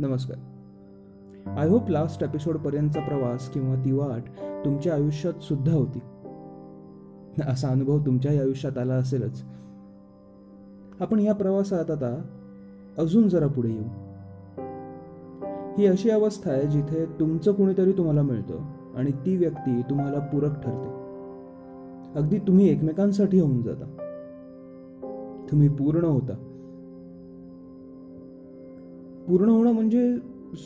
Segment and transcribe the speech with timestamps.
[0.00, 0.36] नमस्कार.
[1.58, 4.22] I hope last एपिसोडपर्यंतचा प्रवास किंवा ती वाट
[4.64, 5.98] तुमच्या आयुष्यात सुद्धा होती.
[7.48, 9.44] असा अनुभव तुमच्याही आयुष्यात आला असेलच.
[11.00, 12.22] आपण या प्रवासात आता
[12.98, 13.84] अजून जरा पुढे येऊ.
[15.78, 18.58] ही अशी अवस्था आहे जिथे तुमचं कुणीतरी तुम्हाला मिळतं
[18.96, 21.09] आणि ती व्यक्ती तुम्हाला पूरक ठरते.
[22.14, 23.84] अगदी तुम्ही एकमेकांसाठी होऊन जाता.
[25.50, 26.34] तुम्ही पूर्ण होता.
[29.28, 30.16] पूर्ण होणं म्हणजे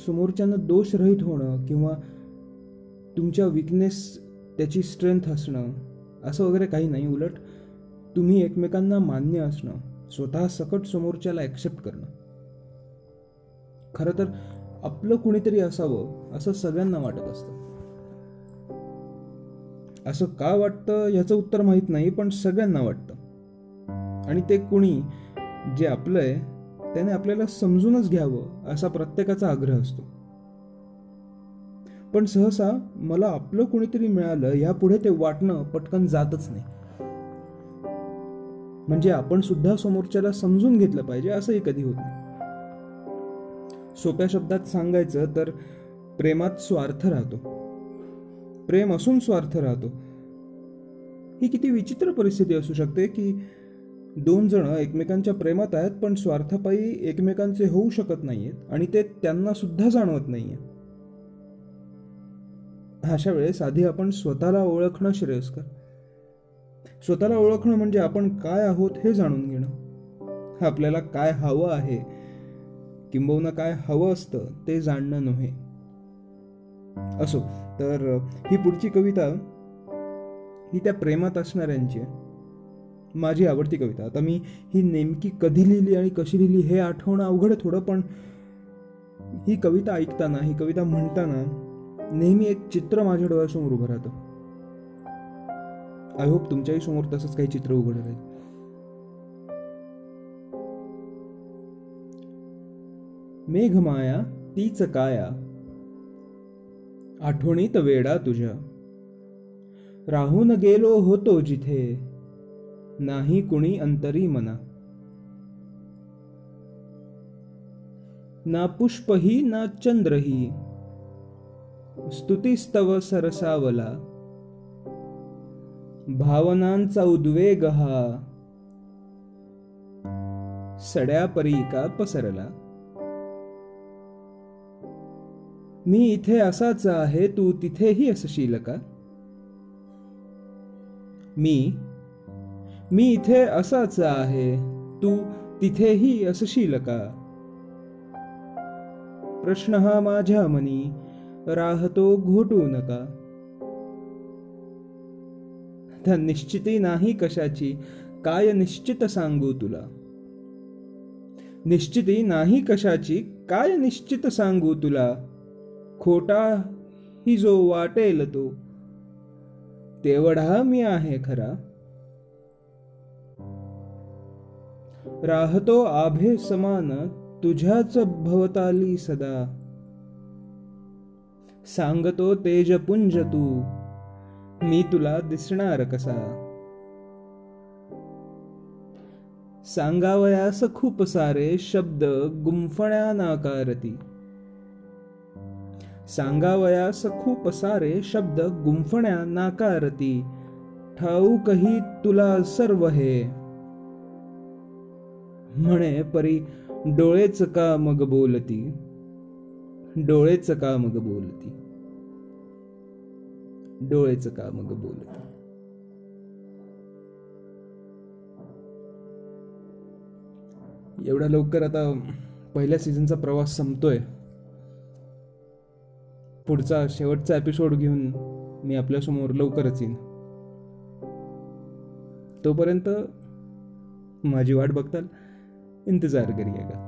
[0.06, 1.94] समोरच्यानं दोषरहित होणं किंवा
[3.16, 4.18] तुमच्या विकनेस
[4.56, 5.68] त्याची स्ट्रेंथ असणं
[6.24, 7.06] असं वगैरे काही नाही.
[7.06, 7.32] उलट
[8.16, 9.72] तुम्ही एकमेकांना मान्य असणं
[10.10, 12.06] स्वतः सकट समोरच्याला ॲक्सेप्ट करणं.
[13.94, 14.24] खरं तर
[14.82, 17.73] आपलं कुणीतरी असावं असं सगळ्यांना वाटत असतं.
[20.06, 23.14] असं का वाटतं ह्याचं उत्तर माहीत नाही पण सगळ्यांना वाटतं.
[24.28, 25.02] आणि ते कुणी
[25.77, 26.55] जे आपलं आहे
[26.94, 30.02] त्याने आपल्याला समजूनच घ्यावं असा प्रत्येकाचा आग्रह असतो.
[32.14, 36.62] पण सहसा मला आपलं कुणीतरी मिळालं यापुढे ते वाटणं पटकन जातच नाही.
[38.88, 42.25] म्हणजे आपण सुद्धा समोरच्याला समजून घेतलं पाहिजे असंही कधी होत नाही.
[43.97, 45.50] सोप्या शब्दात सांगायचं तर
[46.19, 47.63] प्रेमात स्वार्थ राहतो.
[48.68, 49.86] प्रेम असून स्वार्थ राहतो.
[51.42, 53.42] ही किती विचित्र परिस्थिती असू शकते की
[54.16, 59.88] दोन जण एकमेकांच्या प्रेमात आहेत पण स्वार्थपायी एकमेकांचे होऊ शकत नाहीयेत आणि ते त्यांना सुद्धा
[59.88, 60.56] जाणवत नाहीये
[63.04, 65.62] अशा वेळेस आधी आपण स्वतःला ओळखणं श्रेयस्कर.
[67.06, 69.66] स्वतःला ओळखणं म्हणजे आपण काय आहोत हे जाणून घेणं.
[70.60, 71.96] आपल्याला काय हवं आहे
[73.12, 75.73] किंबहुना काय हवं असतं ते जाणणं नव्हे.
[76.97, 77.39] असो
[77.78, 78.19] तर
[78.50, 79.27] ही पुढची कविता
[80.73, 82.12] ही त्या प्रेमात असणाऱ्यांची आहे.
[83.14, 84.05] माझी आवडती कविता.
[84.05, 88.00] आता मी ही नेमकी कधी लिहिली आणि कशी लिहिली हे आठवणं अवघड थोडं पण
[89.49, 94.10] ही कविता ऐकताना ही कविता म्हणताना नेहमी एक चित्र माझ्या डोळ्यासमोर उभं राहतं.
[96.21, 98.34] आय होप तुमच्याही समोर तसंच काही चित्र उघड राहील.
[103.49, 104.22] मेघमाया
[104.56, 105.44] तीच काया
[107.22, 108.70] आठवणीत वेडा तुझ्या.
[110.08, 112.08] राहून गेलो होतो जिथे
[112.98, 114.56] नाही कुणी अंतरी मना.
[118.47, 120.50] ना पुष्पही ना चंद्रही
[122.12, 124.10] स्तुतीस्तव सरसावला.
[126.08, 128.24] भावनांचा उद्वेग हा
[130.80, 132.63] सड्यापरी का पसरला.
[135.87, 138.75] मी इथे असाच आहे तू तिथेही असशील का?
[141.37, 141.72] मी
[142.93, 144.56] मी इथे असाच आहे
[145.03, 145.17] तू
[145.62, 147.21] तिथेही असशील का?
[149.45, 150.91] प्रश्न हा माझ्या मनी
[151.47, 153.05] राहतो घोटू नका
[156.06, 157.75] त्या निश्चिती नाही कशाची
[158.25, 159.83] काय निश्चित सांगू तुला?
[161.65, 165.15] निश्चिती नाही कशाची काय निश्चित सांगू तुला?
[166.04, 166.72] खोटा
[167.26, 168.48] ही जो वाटेल तो
[170.04, 171.50] तेवढा मी आहे खरा.
[175.25, 176.91] राहतो आभे समान
[177.42, 179.60] तुझ्याच भवताली सदा.
[181.66, 183.62] सांगतो तेजपुंज तू
[184.62, 186.41] मी तुला दिसणार कसा.
[189.65, 192.04] सांगावयास खूप सारे शब्द
[192.44, 193.98] गुंफण्या नाकारती
[196.09, 200.25] सांगावयास खूप सारे शब्द गुंफण्या नाकारती.
[201.00, 203.25] ठाऊकही तुला सर्व हे.
[205.56, 206.41] म्हणे परी
[206.87, 208.72] डोळेच का मग बोलती?
[209.97, 211.50] डोळेच का मग बोलती?
[213.88, 215.21] डोळेच का मग बोलती?
[221.09, 222.01] एवढ्या लवकर आता
[222.54, 223.98] पहिल्या सीझनचा प्रवास संपतोय.
[226.46, 228.12] पुढचा शेवटचा एपिसोड घेऊन
[228.64, 229.94] मी आपल्यासमोर लवकरच येईन.
[232.44, 232.88] तोपर्यंत
[234.24, 235.06] माझी वाट बघताल.
[235.86, 236.84] इंतजार करिएगा.